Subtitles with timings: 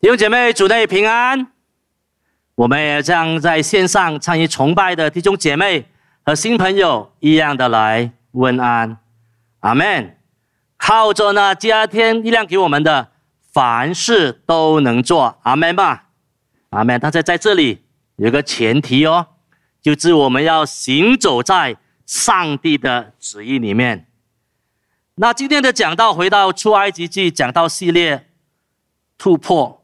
[0.00, 1.48] 弟兄姐妹，主内平安。
[2.54, 5.88] 我们也将在线上参与崇拜的弟兄姐妹
[6.24, 8.98] 和新朋友一样的来问安，
[9.58, 10.16] 阿门。
[10.76, 13.10] 靠着呢，加添力量给我们的，
[13.52, 16.10] 凡事都能做，阿门吧，
[16.70, 17.00] 阿门。
[17.00, 17.84] 但是在这里
[18.14, 19.26] 有个前提哦，
[19.82, 21.76] 就是我们要行走在
[22.06, 24.06] 上帝的旨意里面。
[25.16, 28.28] 那今天的讲道回到出埃及记讲道系列，
[29.18, 29.77] 突破。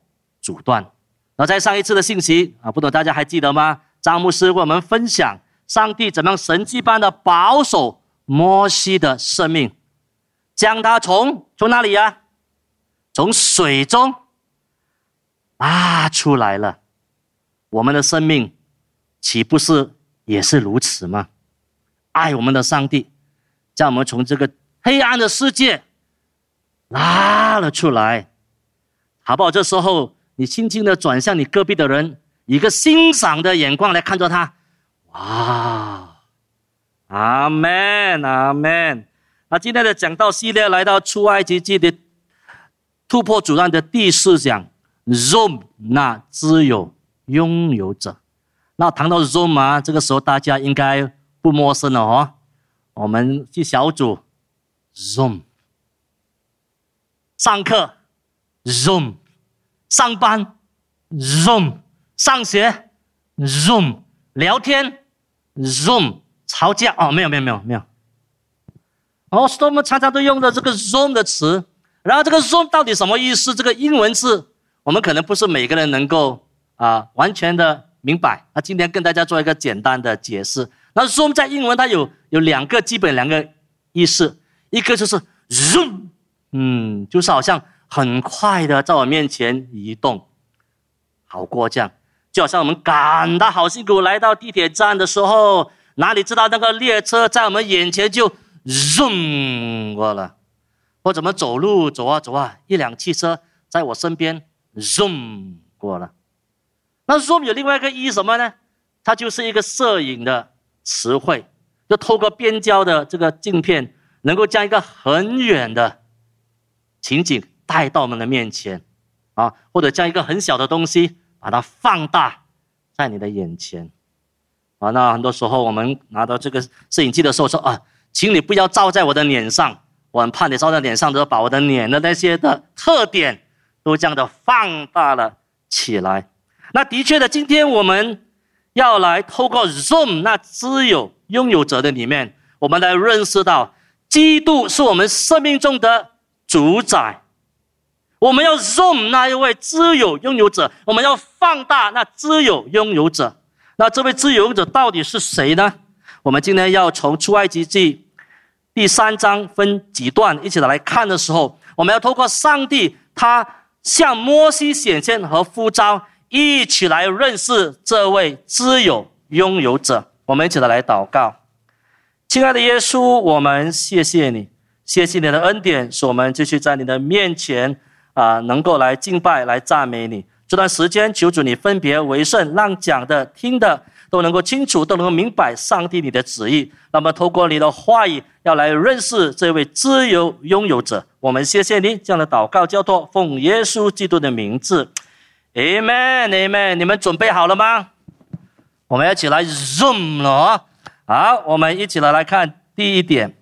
[0.45, 0.93] 阻断。
[1.37, 3.81] 那在上一次的信息啊，不懂大家还记得吗？
[4.03, 9.75] 张牧师为我们分享上帝怎么样神迹般的保守摩西的生命，
[10.55, 12.19] 将他从从哪里呀？
[13.15, 14.15] 从水中
[15.57, 16.81] 拉出来了。
[17.71, 18.55] 我们的生命
[19.21, 19.95] 岂不是
[20.27, 21.31] 也是如此吗？
[22.13, 23.11] 爱我们的上帝，
[23.75, 24.51] 将我们从这个
[24.83, 25.83] 黑暗的世界
[26.89, 28.31] 拉了出来，
[29.23, 29.51] 好不好？
[29.51, 30.15] 这时候。
[30.37, 34.55] 你轻轻的转向你隔壁的人，一个欣赏的眼光来看着他。
[35.13, 36.17] 哇，
[37.07, 39.07] 阿门，阿门。
[39.49, 41.97] 那今天的讲道系列来到出埃及记的
[43.07, 44.67] 突破阻断的第四讲
[45.07, 46.93] ，Zoom，那只有
[47.27, 48.17] 拥有者。
[48.77, 52.33] 那谈到 Zoom 啊，这个时候大家应该不陌生了哦。
[52.95, 54.19] 我们去小组
[54.97, 55.43] ，Zoom，
[57.37, 57.95] 上课
[58.65, 59.15] ，Zoom。
[59.89, 60.57] 上班
[61.13, 61.79] ，Zoom；
[62.17, 62.91] 上学
[63.39, 63.99] ，Zoom；
[64.33, 65.05] 聊天
[65.57, 67.81] ，Zoom；吵架哦，没有没有没有没有。
[69.31, 71.65] 哦，我们常常都用的这个 Zoom 的词，
[72.03, 73.55] 然后这个 Zoom 到底什么意思？
[73.55, 78.47] 这个英文字，我们可能不是每个人能够啊完全的明白。
[78.55, 80.69] 那今天跟大家做一个简单的解释。
[80.95, 83.49] 那 Zoom 在英文它有有两个基本两个
[83.93, 84.41] 意思，
[84.71, 86.09] 一个就是 Zoom，
[86.53, 87.63] 嗯，就是好像。
[87.89, 90.29] 很快的，在我面前移动，
[91.25, 91.91] 好过这样，
[92.33, 98.33] 就好像我们赶得好辛苦，来到地铁站的时候，哪里知道那个列车在我们眼前就
[98.67, 100.37] zoom 过了，
[101.03, 104.47] 或怎么走路走啊走啊，一辆汽车在我身边
[104.77, 106.13] zoom 过了。
[107.07, 108.55] 那 zoom 有另外一个意什么呢？
[109.05, 111.47] 它就是一个摄影的词汇，
[111.89, 116.01] 就透过变焦的这个镜片，能够将一个很远的
[117.03, 117.45] 情景。
[117.67, 118.83] 带到我们的面前，
[119.35, 122.45] 啊，或者将一个很小的东西把它放大
[122.93, 123.91] 在你的眼前，
[124.79, 127.81] 啊，那很多时候我们拿到这个摄影机的时候说啊，
[128.13, 133.43] 请你不要照在我的脸上，我很怕你照在脸上的时候把我的脸的那些的特点
[133.83, 135.39] 都这样的放大了
[135.69, 136.29] 起来。
[136.73, 138.27] 那的确的，今天我们
[138.75, 143.75] 要来透过 Zoom 那只有拥有者的里面，我们来认识到，
[144.09, 146.11] 基督是我们生命中的
[146.47, 147.23] 主宰。
[148.25, 153.37] 我们要 zoom 那一位自有拥有者，我们要放大那自有拥有者。
[153.77, 155.75] 那这位自有拥有者到底是谁呢？
[156.23, 158.07] 我们今天要从出埃及记
[158.73, 163.47] 第三章分几段一起来看的时候，我们要透过上帝他
[163.83, 170.13] 向摩西显现和呼召，一起来认识这位自有拥有者。
[170.25, 171.43] 我们一起来祷告，
[172.27, 174.49] 亲爱的耶稣，我们谢谢你，
[174.87, 177.79] 谢谢你的恩典，使我们继续在你的面前。
[178.15, 180.25] 啊，能够来敬拜、来赞美你。
[180.47, 186.71] 这段时间，求主你分别为圣，让讲的、听的都能够清楚，都能够明白上帝你的旨意。
[186.93, 191.05] 那么，透过你的话语，要来认识这位自由拥有者。
[191.19, 194.93] 我们谢谢你这样的祷告交托，奉耶稣基督的名字
[195.55, 196.75] ，Amen，Amen。
[196.75, 197.89] 你们准备好了吗？
[198.87, 200.67] 我们一起来 Zoom 了。
[201.07, 203.35] 好，我们一起来来看第一点。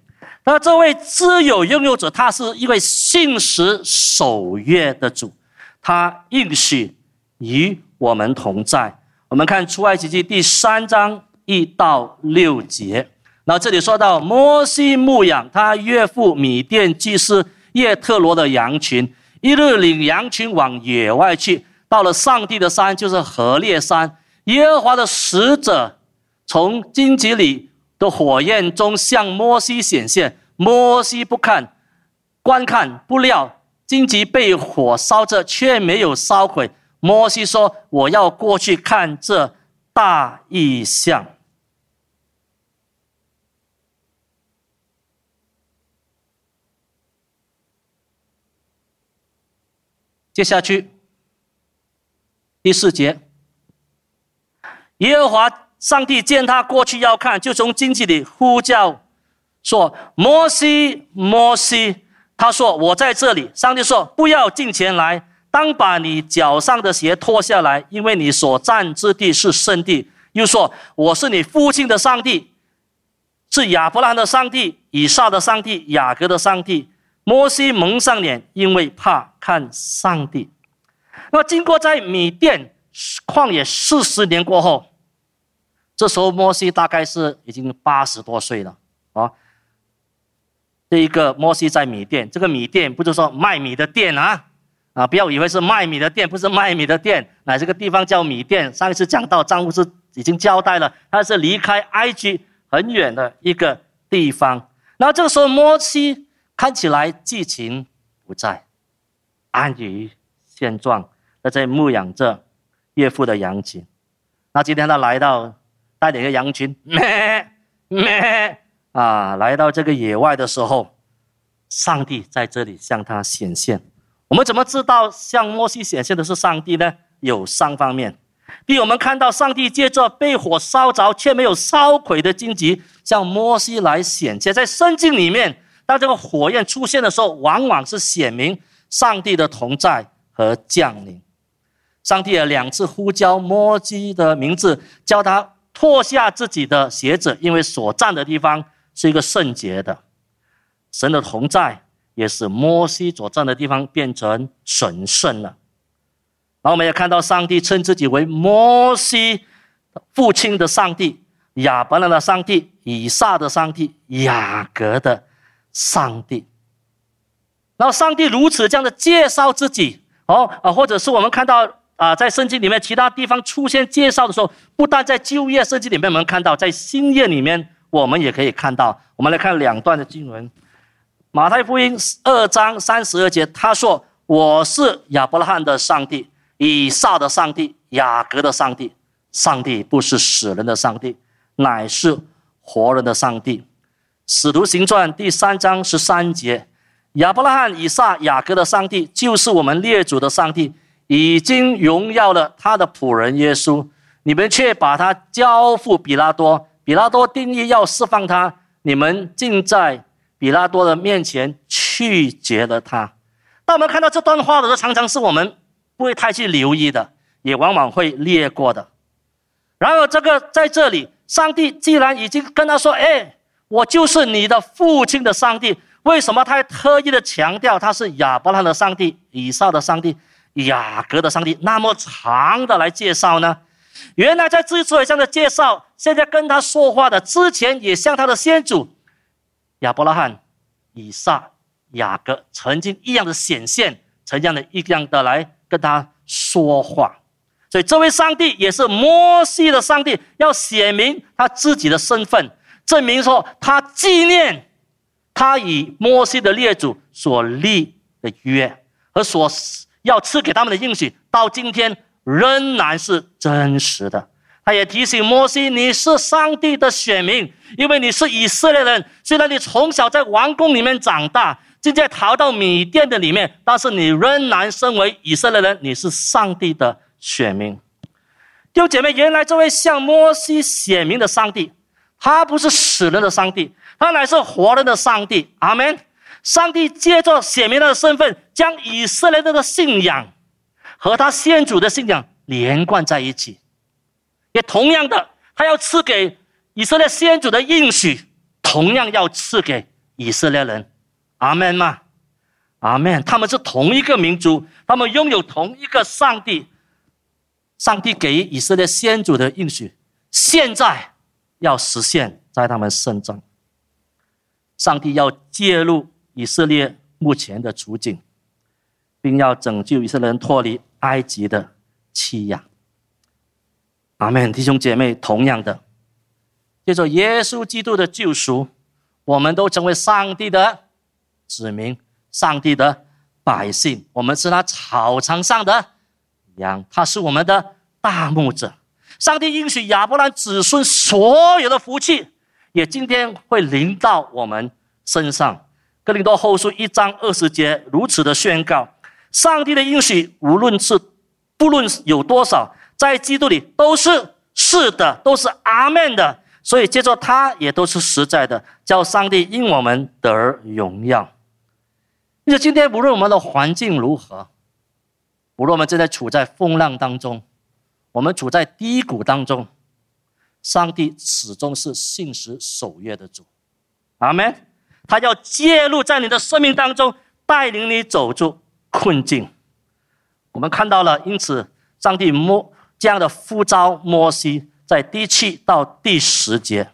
[0.45, 5.33] 那这位自有拥有者，他是一位信实守约的主，
[5.81, 6.97] 他应许
[7.39, 8.99] 与我们同在。
[9.29, 13.09] 我们看出埃及记第三章一到六节，
[13.45, 25.99] 那这里说到摩西牧养他岳父米甸祭司叶特罗的羊群，一日领羊群往野外去，到了上帝的山，就是何烈山，耶和华的使者
[26.47, 27.71] 从荆棘里。
[28.03, 31.77] 的火焰中向摩西显现，摩西不看，
[32.43, 36.73] 观看不料荆棘被火烧着，却没有烧毁。
[36.99, 39.55] 摩西说：“我要过去看这
[39.93, 41.25] 大异象。”
[50.35, 50.91] 接下去
[52.65, 53.21] 第四节，
[54.97, 55.62] 耶和华。
[55.83, 59.03] 上帝见他过去要看，就从荆棘里呼叫，
[59.65, 61.97] 说：“摩西，摩西。”
[62.39, 72.53] 他说：“我在这里。”上帝说：“不要进前来。”当把你脚上的鞋脱下来，因为你所站之地是圣地。”又说：“我是你父亲的上帝，
[73.51, 76.89] 是亚伯拉罕的上帝、以撒的上帝、雅各的上帝。”
[77.25, 80.49] 摩西蒙上脸，因为怕看上帝。
[81.33, 82.73] 那经过在米甸
[83.27, 84.87] 旷野四十年过后，
[86.03, 88.77] 这时候摩西大概是已经八十多岁了
[89.13, 89.31] 啊。
[90.91, 94.47] 这一个摩西在米甸，这个米店不是说卖米的店啊
[94.95, 95.07] 啊！
[95.07, 98.75] 不要以为是卖米的店，不是卖米的店，乃这个地方叫米店。
[98.75, 104.71] 上一次讲到张牧师已经交代了，他是离开埃及很远的一个地方。
[104.97, 106.27] 那这个时候摩西。
[106.55, 107.87] 看起来激情
[108.25, 108.67] 不在，
[109.51, 110.11] 安于
[110.45, 111.09] 现状，
[111.43, 112.45] 他在牧养着
[112.95, 113.85] 岳父的羊群。
[114.53, 115.55] 那今天他来到
[116.03, 117.49] 带领个羊群，咩
[117.87, 118.59] 咩
[118.91, 120.97] 啊，来到这个野外的时候，
[121.69, 123.81] 上帝在这里向他显现。
[124.27, 126.93] 我们怎么知道向摩西显现的是上帝呢？
[127.21, 128.17] 有三方面：
[128.67, 135.57] 第一，我们看到上帝借着被火烧着却没有烧毁的荆棘，向摩西来显现，在圣经里面。
[135.87, 138.61] 当这个火焰出现的时候，往往是显明
[138.91, 141.23] 上帝的同在和降临。
[142.03, 148.65] 上帝也两次呼叫摩西的名字，叫他脱下自己的鞋子，因为所站的地方
[148.95, 149.99] 是一个圣洁的。
[150.91, 151.85] 神的同在
[152.15, 155.57] 也使摩西所站的地方变成神圣了。
[156.61, 159.45] 然后我们也看到，上帝称自己为摩西
[160.13, 161.23] 父亲的上帝、
[161.55, 165.25] 亚伯拉的上帝、以撒的上帝、雅各的。
[165.75, 166.47] 上帝，
[167.79, 171.67] 然后上帝如此这样的介绍自己哦啊，或者是我们看到
[172.03, 179.01] 啊，在圣经里面其他地方出现介绍的时候，不但在旧约圣经里面我们看到，在新约里面我们也可以看到。
[179.15, 180.45] 我们来看两段的经文，
[181.31, 188.93] 《马太福音》二章三十二节，他说：“我是亚伯拉罕的上帝，以撒的上帝，雅各的上帝。
[189.31, 191.17] 上帝不是死人的上帝，
[191.55, 192.19] 乃是
[192.61, 193.65] 活人的上帝。”
[194.27, 196.67] 使徒行传第三章十三节，
[197.13, 200.73] 亚伯拉罕、以撒、雅各的上帝，就是我们列祖的上帝，
[201.13, 203.87] 已经荣耀了他的仆人耶稣。
[204.23, 210.03] 你们却把他交付比拉多，比拉多定义要释放他，你们竟在
[210.39, 213.13] 比拉多的面前拒绝了他。
[213.67, 215.55] 当我们看到这段话的时候，常常是我们
[215.99, 217.13] 不会太去留意的，
[217.43, 218.89] 也往往会略过的。
[219.79, 223.35] 然而，这个在这里，上帝既然已经跟他说：“哎。”
[223.73, 230.15] 我就是你的父亲的上帝，为什么他还特意的强调他是亚伯拉罕的上帝、以撒的上帝、
[230.55, 231.57] 雅各的上帝？
[231.63, 233.59] 那么长的来介绍呢？
[234.17, 238.97] 原来在之所以这样的介绍，现在跟他说话的之前也向他的先祖
[239.81, 240.41] 亚伯拉罕、
[240.93, 241.51] 以撒、
[241.93, 247.17] 雅各曾经一样的显现，曾经的一样的来跟他说话。
[247.71, 252.51] 所以这位上帝也是摩西的上帝，要写明他自己的身份。
[252.85, 254.69] 证明说，他纪念
[255.33, 259.49] 他与摩西的列祖所立的约和所
[260.03, 264.29] 要赐给他们的应许，到今天仍然是真实的。
[264.65, 269.05] 他也提醒摩西：“你是上帝的选民，因为你是以色列人。
[269.25, 277.77] 虽然你从小在王宫里面长大，现在逃到米甸的里面，但是你仍然身为以色列人，你是上帝的选民。”
[278.73, 281.73] 弟兄姐妹，原来这位向摩西显明的上帝。
[282.21, 285.53] 他不是死人的上帝，他乃是活人的上帝。
[285.59, 285.99] 阿门。
[286.43, 290.33] 上帝借着显明他的身份，将以色列人的信仰
[290.99, 293.59] 和他先祖的信仰连贯在一起。
[294.53, 296.39] 也同样的，他要赐给
[296.75, 298.21] 以色列先祖的应许，
[298.61, 300.91] 同样要赐给以色列人。
[301.39, 302.03] 阿门吗？
[302.81, 303.23] 阿门。
[303.23, 306.67] 他们是同一个民族，他们拥有同一个上帝。
[307.79, 309.97] 上帝给予以色列先祖的应许，
[310.31, 311.11] 现在。
[311.59, 313.41] 要实现在他们身上，
[314.77, 318.19] 上帝要介入以色列目前的处境，
[319.21, 321.73] 并要拯救以色列人脱离埃及的
[322.13, 322.65] 欺压。
[324.19, 325.81] 阿门，弟兄姐妹，同样的，
[326.87, 328.69] 借着耶稣基督的救赎，
[329.25, 330.85] 我们都成为上帝的
[331.47, 331.99] 子民，
[332.31, 333.05] 上帝的
[333.43, 334.05] 百姓。
[334.13, 335.85] 我们是他草场上的
[336.57, 338.75] 羊，他是我们的大牧者。
[339.19, 342.29] 上帝应许亚伯兰子孙所有的福气，
[342.73, 344.71] 也今天会临到我们
[345.05, 345.67] 身上。
[346.05, 348.89] 哥林多后书一章二十节如此的宣告：
[349.31, 350.99] 上帝的应许，无论是
[351.57, 356.41] 不论有多少，在基督里都是是的，都是阿门的。
[356.65, 360.33] 所以接着他也都是实在的，叫上帝因我们得
[360.65, 361.33] 荣耀。
[362.45, 364.49] 因为今天无论我们的环境如何，
[365.57, 367.43] 无论我们正在处在风浪当中，
[368.11, 369.69] 我们处在低谷当中，
[370.63, 373.45] 上帝始终是信实守约的主。
[374.19, 374.72] 阿门。
[375.09, 378.59] 他要介入在你的生命当中，带领你走出
[378.91, 379.49] 困境。
[380.53, 386.91] 我们看到了，因此上帝摸这样的呼召摩西，在第七到第十节，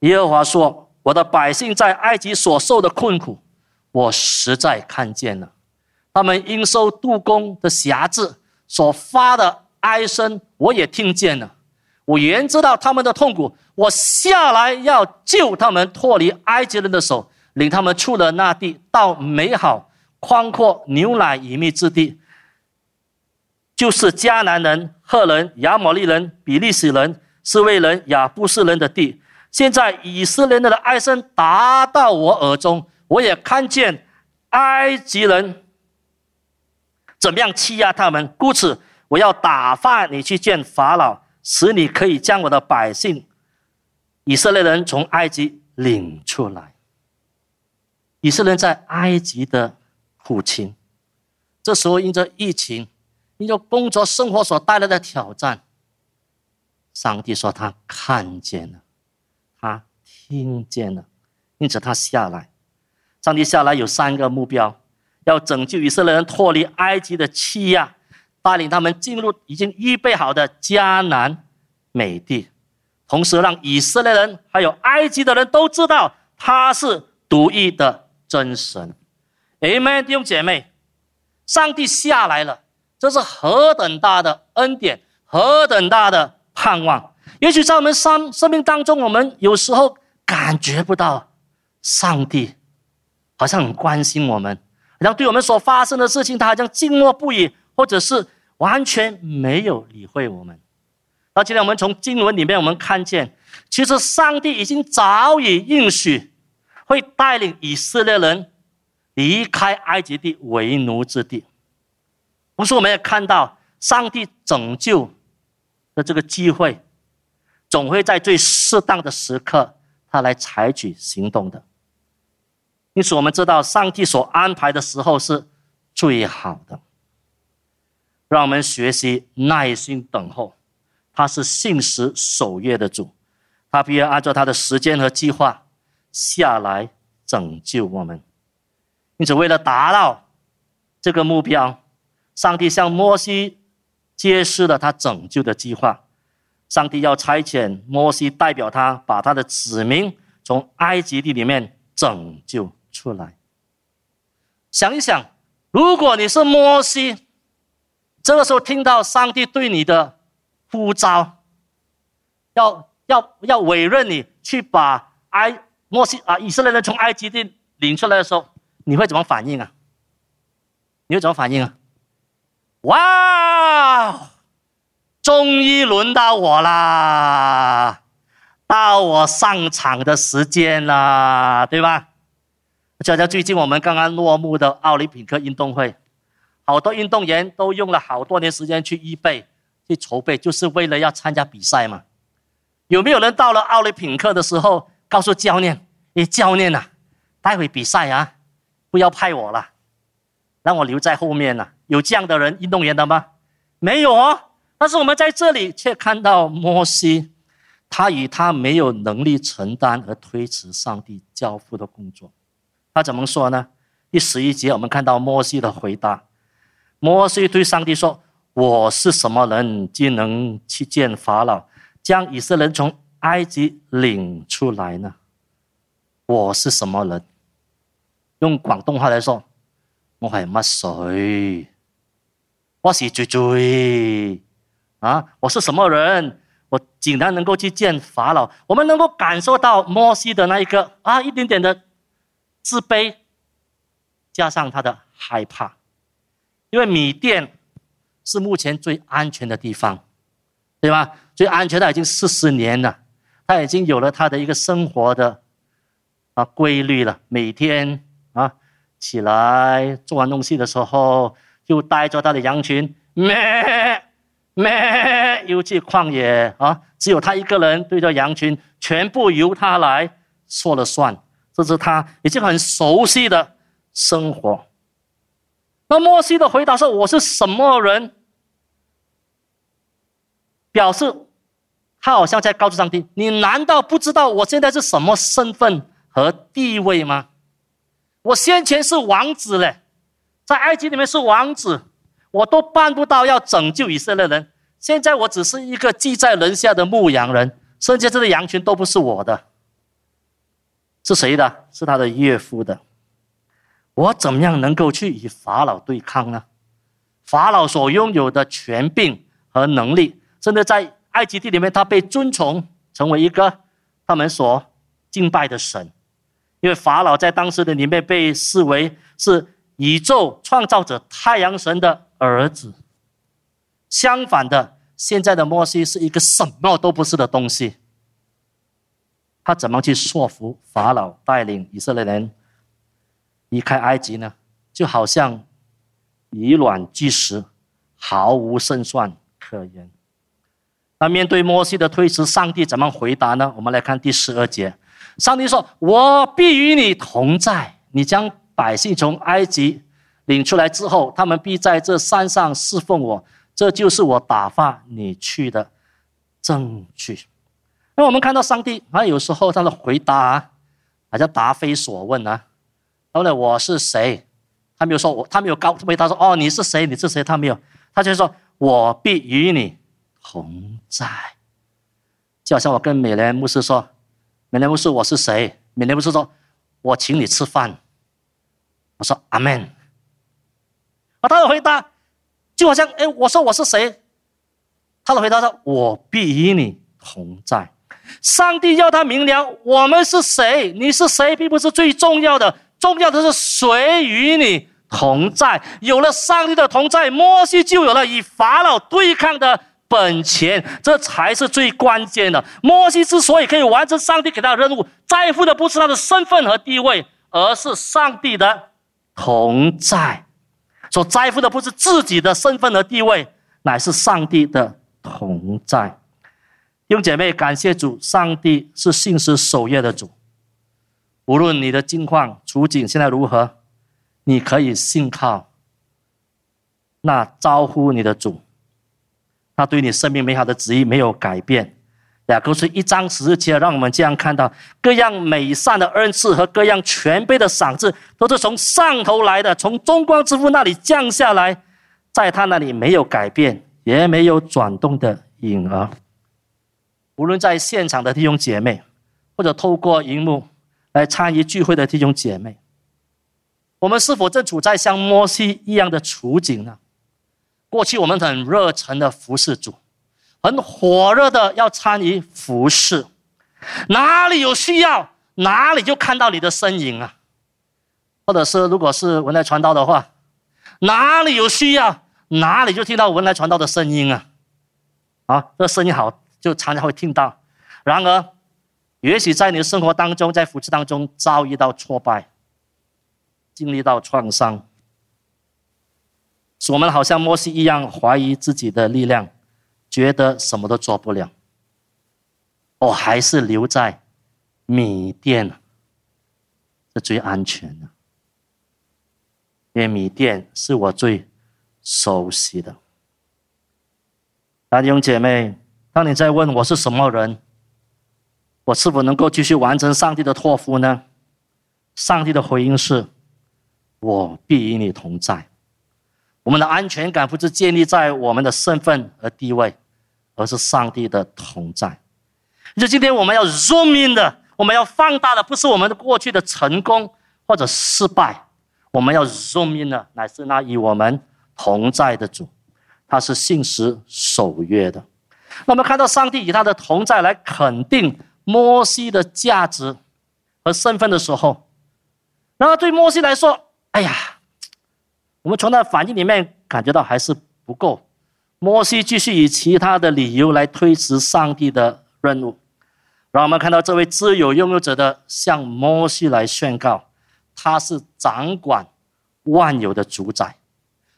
[0.00, 3.42] 耶和华说：“我的百姓在埃及所受的困苦，
[3.90, 5.48] 我实在看见了；
[6.12, 8.36] 他们应受杜工的辖制
[8.66, 11.56] 所发的哀声，我也听见了。
[12.12, 19.90] 我原知道他们的痛苦。”我下来要救他们脱离埃及人的手，领他们出了那地，到美好
[20.20, 22.20] 宽阔、牛奶与蜜之地，
[23.74, 29.22] 就是迦南人、赫人、亚摩利人、比利时人、斯威人、亚布斯人的地。
[29.50, 34.06] 现在以色列人的哀声达到我耳中，我也看见
[34.50, 35.64] 埃及人
[37.18, 38.78] 怎么样欺压他们，故此
[39.08, 43.26] 我要打发你去见法老，使你可以将我的百姓。
[44.24, 46.76] 以色列人从埃及领出来，
[48.20, 49.76] 以色列人在埃及的
[50.16, 50.76] 苦情，
[51.60, 52.86] 这时候因着疫情，
[53.38, 55.64] 因着工作生活所带来的挑战，
[56.94, 58.82] 上帝说他看见了，
[59.60, 61.06] 他听见了，
[61.58, 62.50] 因此他下来。
[63.20, 64.80] 上帝下来有三个目标：
[65.24, 67.96] 要拯救以色列人脱离埃及的欺压，
[68.42, 71.44] 带领他们进入已经预备好的迦南
[71.92, 72.48] 美地。
[73.06, 78.94] 同时，让以色列人还有埃及的人都知道他是独一的真神。
[79.60, 80.72] Amen，弟兄姐妹，
[81.46, 82.62] 上帝下来了，
[82.98, 87.12] 这是何等大的恩典，何等大的盼望。
[87.38, 91.32] 也许在我们生生命当中，我们有时候感觉不到
[91.82, 92.54] 上帝
[93.36, 94.56] 好像很关心我们，
[94.98, 98.26] 好像对我们所发生的事情，他好像静默不语，或者是
[98.58, 100.60] 完全没有理会我们。
[101.34, 103.36] 那今天我们从经文里面，我们看见，
[103.70, 106.32] 其实上帝已经早已应许，
[106.84, 108.50] 会带领以色列人
[109.14, 111.44] 离开埃及地为奴之地。
[112.54, 115.10] 同时，我们也看到，上帝拯救
[115.94, 116.84] 的这个机会，
[117.68, 119.78] 总会在最适当的时刻，
[120.10, 121.64] 他来采取行动的。
[122.92, 125.48] 因此，我们知道，上帝所安排的时候是
[125.94, 126.78] 最好的。
[128.32, 130.54] 让我们学习耐心等候。
[131.12, 133.14] 他是信实守约的主，
[133.70, 135.66] 他必然按照他的时间和计划
[136.10, 136.88] 下来
[137.26, 138.22] 拯救我们。
[139.18, 140.30] 因此，为了达到
[141.02, 141.82] 这个目标，
[142.34, 143.58] 上帝向摩西
[144.16, 146.04] 揭示了他拯救的计划。
[146.70, 153.36] 上帝要差遣摩西代表他，把他的子民从埃及地里面拯救出来。
[154.70, 155.26] 想一想，
[155.70, 157.26] 如果你是摩西，
[158.22, 160.18] 这个时候听到上帝对你的。
[160.74, 161.42] 呼召，
[162.54, 168.48] 要要要委任你去把埃莫西啊以色列人从埃及地领出来的时候，
[168.84, 169.70] 你会怎么反应啊？
[171.08, 171.74] 你会怎么反应啊？
[172.80, 174.30] 哇，
[175.20, 178.00] 终于轮到我啦，
[178.66, 182.08] 到我上场的时间啦，对吧？
[183.00, 185.94] 就像最近我们刚刚落幕的奥林匹克运动会，
[186.64, 189.46] 好多运动员都用了好多年时间去预备。
[189.88, 192.04] 去筹备就是为了要参加比赛嘛？
[192.86, 196.86] 有没有人到了奥林匹克的时候告诉教练：“诶，教练呐，
[197.40, 198.34] 待会比赛啊，
[198.90, 199.70] 不要派我了，
[200.62, 203.26] 让我留在后面呐？”有这样的人运动员的吗？
[203.80, 204.38] 没有哦。
[204.78, 207.32] 但是我们在这里却看到摩西，
[207.90, 212.32] 他以他没有能力承担而推迟上帝交付的工作。
[212.94, 213.66] 他怎么说呢？
[214.12, 216.22] 第十一节我们看到摩西的回答：
[217.02, 218.22] 摩西对上帝说。
[218.54, 221.64] 我是什么人，竟能去见法老，
[222.02, 225.14] 将以色列人从埃及领出来呢？
[226.26, 227.24] 我是什么人？
[228.40, 229.42] 用广东话来说，
[230.18, 231.68] 我系乜水？
[232.82, 234.42] 我是最最
[234.98, 235.24] 啊！
[235.40, 236.38] 我是什么人？
[236.68, 238.50] 我竟然能够去见法老？
[238.66, 241.84] 我们能够感受到摩西的那一个啊，一点点的
[242.60, 243.14] 自卑，
[244.30, 245.76] 加上他的害怕，
[246.72, 247.52] 因为米店。
[248.24, 249.98] 是目前最安全的地方，
[250.80, 251.10] 对吧？
[251.34, 252.96] 最安全的已经四十年了，
[253.48, 255.42] 他已经有了他的一个生活的
[256.34, 257.18] 啊规律了。
[257.26, 258.52] 每天啊
[259.00, 264.00] 起来做完东西的时候，就带着他的羊群咩
[264.54, 270.08] 咩又去旷野啊，只有他一个人对着羊群，全部由他来
[270.46, 271.20] 说了算，
[271.52, 273.56] 这是他已经很熟悉的
[273.92, 274.64] 生活。
[275.92, 278.14] 那摩西的回答说：“我是什么人？”
[280.72, 281.14] 表示
[282.00, 287.28] 他好像在告诉上帝：“你难道不知道我现在是什么身份和地位吗？
[288.22, 289.82] 我先前是王子嘞，
[290.46, 291.82] 在埃及里面是王子，
[292.30, 294.50] 我都办不到要拯救以色列人。
[294.78, 299.44] 现在我只是一个寄在人下的牧羊人，剩下这些羊群都不是我的，
[301.04, 301.66] 是谁的？
[301.70, 302.80] 是他的岳父的。
[303.94, 306.44] 我怎么样能够去与法老对抗呢？
[307.24, 313.60] 法老所拥有的权柄和能力。”甚至在埃及地里面，他被尊崇，成为一个
[314.06, 314.64] 他们所
[315.10, 315.92] 敬拜的神。
[316.60, 322.74] 因为法老在当时的里面被视为是宇宙创造者太阳神的儿子。
[323.88, 327.76] 相反的，现在的摩西是一个什么都不是的东西。
[329.44, 332.30] 他怎么去说服法老带领以色列人
[333.52, 334.32] 离开埃及呢？
[334.72, 335.44] 就好像
[336.30, 337.44] 以卵击石，
[337.96, 339.90] 毫无胜算可言。
[340.98, 343.52] 那面对摩西的推辞，上帝怎么回答呢？
[343.54, 344.74] 我们来看第十二节，
[345.18, 347.78] 上帝说：“我必与你同在。
[347.90, 349.82] 你将百姓从埃及
[350.24, 353.22] 领出来之后，他们必在这山上侍奉我。
[353.54, 355.70] 这就是我打发你去的
[356.40, 357.26] 证据。”
[357.96, 360.50] 那我们看到上帝啊，有时候他的回答啊，
[361.10, 362.44] 好像答非所问啊。
[363.12, 364.26] 后来我是谁？
[364.78, 366.86] 他没有说，我他没有告回答说：“哦，你是谁？
[366.86, 367.58] 你是谁？”他没有，
[367.94, 369.78] 他就说：“我必与你。”
[370.24, 371.06] 同在，
[372.44, 373.88] 就好像我跟美莲牧师说
[374.50, 376.30] ：“美莲牧师，我是谁？”美莲牧师说
[376.80, 377.78] ：“我请你吃饭。”
[378.98, 379.60] 我说：“阿门。”
[381.20, 381.84] 啊，他的回答
[382.54, 384.00] 就好像：“哎，我说我是谁？”
[385.04, 387.72] 他的回答说：“我必与你同在。”
[388.22, 390.72] 上帝要他明了，我们是谁？
[390.72, 395.62] 你是谁，并不是最重要的，重要的是谁与你同在。
[395.80, 399.60] 有了上帝的同在，摩西就有了与法老对抗的。
[399.86, 402.42] 本钱，这才是最关键的。
[402.62, 408.70] 摩西之所以可以完成上帝给他的任务，在乎的不是他的身份和地位，而是上帝的
[409.14, 410.24] 同在。
[410.90, 413.28] 所在乎的不是自己的身份和地位，
[413.64, 415.98] 乃是上帝的同在。
[416.88, 420.10] 弟兄姐妹，感谢主，上帝是信实守约的主。
[421.24, 423.58] 无论你的境况处境现在如何，
[424.24, 425.50] 你可以信靠
[427.02, 428.40] 那招呼你的主。
[429.56, 431.76] 他对你生命美好的旨意没有改变。
[432.26, 441.62] 雅各书一章十节，让我们这样看到各样美善的恩赐和各样全备的赏赐，都是从上头来的，从中光之父那里降下来，
[442.12, 445.90] 在他那里没有改变，也没有转动的影儿。
[447.16, 448.82] 无论在现场的弟兄姐妹，
[449.36, 450.46] 或者透过荧幕
[450.92, 452.58] 来参与聚会的弟兄姐妹，
[453.78, 456.78] 我们是否正处在像摩西一样的处境呢？
[457.68, 459.74] 过去我们很热忱的服侍主，
[460.42, 463.06] 很火热的要参与服侍，
[463.88, 467.14] 哪里有需要，哪里就看到你的身影啊！
[468.26, 470.10] 或者是如果是文来传道的话，
[470.80, 474.26] 哪里有需要，哪里就听到文来传道的声音啊！
[475.26, 477.40] 啊，这声音好，就常常会听到。
[477.84, 478.24] 然而，
[479.02, 482.30] 也许在你的生活当中，在服侍当中遭遇到挫败，
[483.52, 484.66] 经历到创伤。
[486.60, 489.28] 使我们好像摩西一样怀疑自己的力量，
[489.90, 491.30] 觉得什么都做不了。
[492.78, 494.00] 我还是留在
[494.66, 495.52] 米店
[496.94, 497.88] 是最安全的，
[499.72, 501.28] 因为米店是我最
[501.82, 502.76] 熟悉的。
[504.70, 505.58] 弟兄姐妹，
[505.92, 507.42] 当你在问我是什么人，
[508.64, 511.02] 我是否能够继续完成上帝的托付呢？
[511.94, 513.06] 上帝的回应是：
[514.00, 515.48] 我必与你同在。
[516.44, 519.76] 我们的安全感不是建立在我们的身份和地位，
[520.34, 521.98] 而是上帝的同在。
[522.76, 527.12] 就今天我们要 zoom in 的，我们要放大的，不是我们的过去的成功
[527.46, 528.44] 或者失败，
[528.90, 531.20] 我们要 zoom in 的，乃是那与我们
[531.56, 532.48] 同在的主，
[533.06, 535.04] 他是信实守约的。
[535.66, 539.96] 那么看到上帝以他的同在来肯定摩西的价值
[540.64, 541.68] 和身份的时候，
[542.56, 544.14] 然后对摩西来说，哎呀。
[545.44, 548.06] 我们从他的反应里面感觉到还是不够。
[548.60, 552.56] 摩西继续以其他的理由来推迟上帝的任务，
[553.32, 557.06] 让我们看到这位自由拥有者的向摩西来宣告，
[557.56, 558.86] 他是掌管
[559.42, 560.54] 万有的主宰。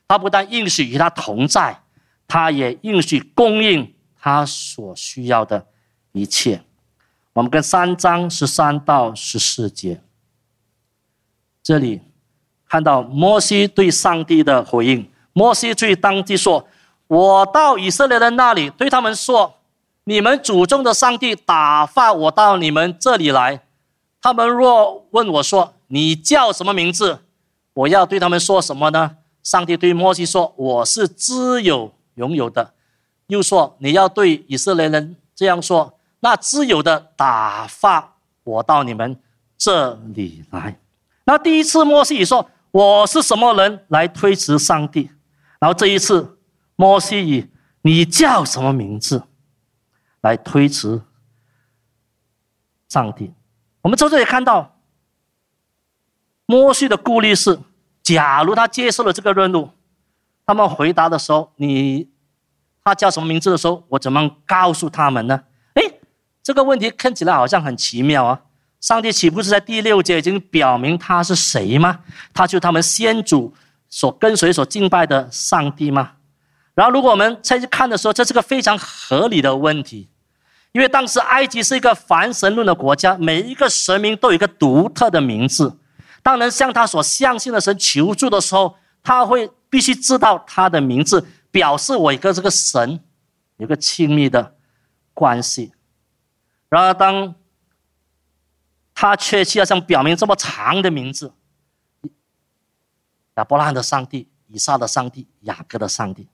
[0.08, 1.82] 他不但应许与他同在，
[2.26, 5.66] 他也应许供应他所需要的
[6.12, 6.62] 一切。
[7.34, 10.00] 我们跟三章十三到十四节，
[11.62, 12.00] 这里。
[12.66, 15.08] 看到摩西对上帝的回应。
[15.32, 16.66] 摩西对当地说
[17.06, 19.54] ：“我到以色列人那里，对他们说：
[20.04, 23.64] 你们祖宗的上帝打发我到你们这里来。
[24.20, 27.20] 他们若问我说：你叫什么名字？
[27.74, 32.72] 我要对他们说什么呢？”上帝对摩西说：“我是自有拥有的。”
[33.28, 35.93] 又说：“你要对以色列人这样说：
[36.24, 39.20] 那自有的打发我到你们
[39.58, 40.80] 这里来。”
[41.24, 45.10] 那第一次摩西说：“我是什么人来推辞上帝？”
[45.60, 46.38] 然后这一次，
[46.76, 47.50] 摩西以
[47.84, 49.24] “你叫什么名字”
[50.22, 51.02] 来推辞
[52.88, 53.34] 上帝。
[53.82, 54.78] 我们从这里看到，
[56.46, 57.60] 摩西的顾虑是：
[58.02, 59.68] 假如他接受了这个任务，
[60.46, 62.10] 他们回答的时候，你。
[62.86, 65.42] 他叫什么名字的时候，我怎么告诉他们呢？
[66.44, 68.40] 这个问题看起来好像很奇妙啊！
[68.80, 72.00] 上帝岂不是在第六节已经表明他是谁吗？
[72.32, 73.52] 他就他们先祖
[73.88, 76.12] 所跟随、所敬拜的上帝吗？
[76.74, 80.10] 然后，如果我们再去看的时候，这是个非常合理的问题，
[80.72, 85.78] 因为当时埃及是一个凡神论的国家，每一个神明都有一个独特的名字。
[86.22, 91.26] 当人向他所相信的神求助的时候，他会必须知道他的名字。
[91.50, 92.98] 表示我一个这个神
[93.58, 94.56] 有个亲密的
[95.12, 95.72] 关系，
[96.68, 97.34] 然而当
[98.94, 101.32] 他却需要像表明这么长的名字，
[103.34, 106.28] 亚伯拉罕的上帝、以撒的上帝、雅各的上帝，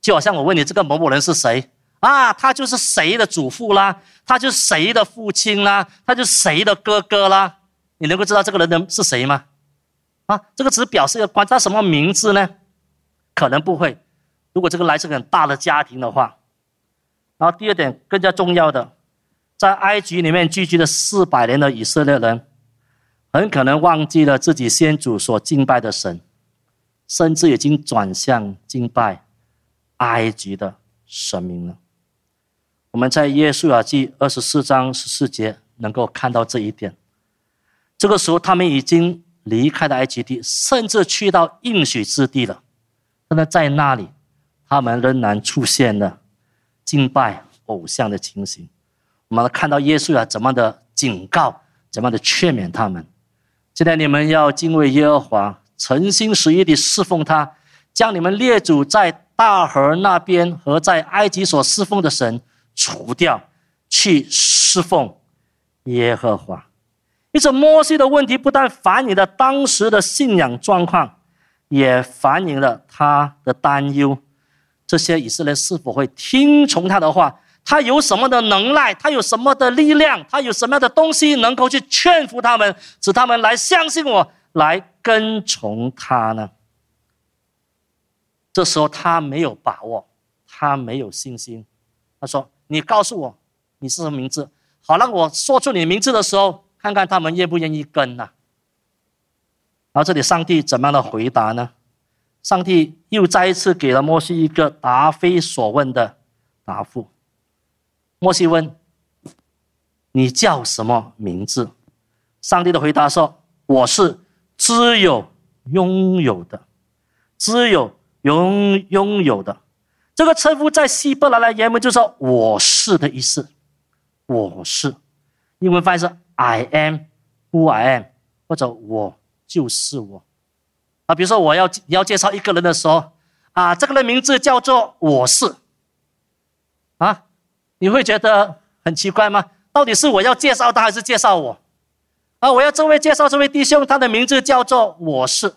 [0.00, 2.32] 就好像我问你这个某某人是谁啊？
[2.32, 7.58] 他就是谁的祖父啦，他就是谁的父亲啦，他就是谁的哥哥啦？
[7.98, 9.44] 你能够知道这个人的是谁吗？
[10.26, 12.48] 啊，这个只表示一个关，他什么名字呢？
[13.34, 13.98] 可能不会。
[14.52, 16.38] 如果这个来自很大的家庭的话，
[17.36, 18.96] 然后第二点更加重要的，
[19.60, 22.46] 在埃及里面聚居了四百年的以色列人，
[23.30, 26.18] 很可能忘记了自己先祖所敬拜的神，
[27.06, 29.26] 甚至已经转向敬拜
[29.98, 31.76] 埃及的神明了。
[32.92, 36.96] 我们在耶稣亚记二十四章十四节能够看到这一点。
[37.98, 42.62] 这个时候，他们已经离开了埃及地，甚至去到应许之地了，
[43.28, 44.08] 但是在那里。
[44.66, 46.20] 他们仍然出现了
[46.82, 48.66] 敬拜偶像的情形。
[49.30, 53.06] 我们看到耶稣啊，怎么的警告，怎么的劝勉他们。
[53.74, 57.52] 现在你们要敬畏耶和华，诚心实意的侍奉他，
[57.94, 62.40] 将你们列祖在大河那边和在埃及所侍奉的神
[62.74, 63.40] 除掉，
[63.88, 65.14] 去侍奉
[65.84, 66.66] 耶和华。
[67.30, 71.18] 因此，摩西的问题不但反映了当时的信仰状况，
[71.68, 74.18] 也反映了他的担忧。
[74.88, 77.38] 这些以色列是否会听从他的话？
[77.70, 78.92] 他有什么的能耐？
[78.94, 80.26] 他有什么的力量？
[80.28, 86.50] 他有什么样的东西能够去劝服他们，使他们来相信我，来跟从他呢？
[88.52, 90.04] 这时候他没有把握，
[90.48, 91.64] 他没有信心。
[92.20, 93.38] 他说：“你告诉我
[93.78, 94.50] 你是什么名字，
[94.84, 98.30] 好让我说出你名字的时候，看看他们愿不愿意跟呢？”
[99.94, 101.70] 然后这里上帝怎么样的回答呢？
[102.42, 106.16] 上帝又再一次给了摩西一个答非所问的
[106.64, 107.06] 答复。
[108.20, 108.76] 摩西问
[110.12, 111.70] ：“你叫什么名字？”
[112.42, 114.20] 上帝的回答说：“我是
[114.56, 115.32] 只有
[115.64, 116.62] 拥有的，
[117.38, 119.60] 只有拥拥有的。”
[120.14, 123.48] 这个称呼在希伯来的原文就是“我是”的意思。
[124.26, 124.94] 我是，
[125.60, 128.04] 英文翻译是 “I am”，“Who I am”，
[128.46, 130.22] 或者“我就是我”。
[131.06, 133.12] 啊，比如说我要要介绍一个人的时候，
[133.52, 135.56] 啊，这个人名字叫做我是，
[136.98, 137.24] 啊，
[137.80, 139.50] 你会觉得很奇怪吗？
[139.72, 141.60] 到底是我要介绍他还是介绍我？
[142.38, 145.54] 啊，我要这位介绍这位弟兄，他的名字叫做我是，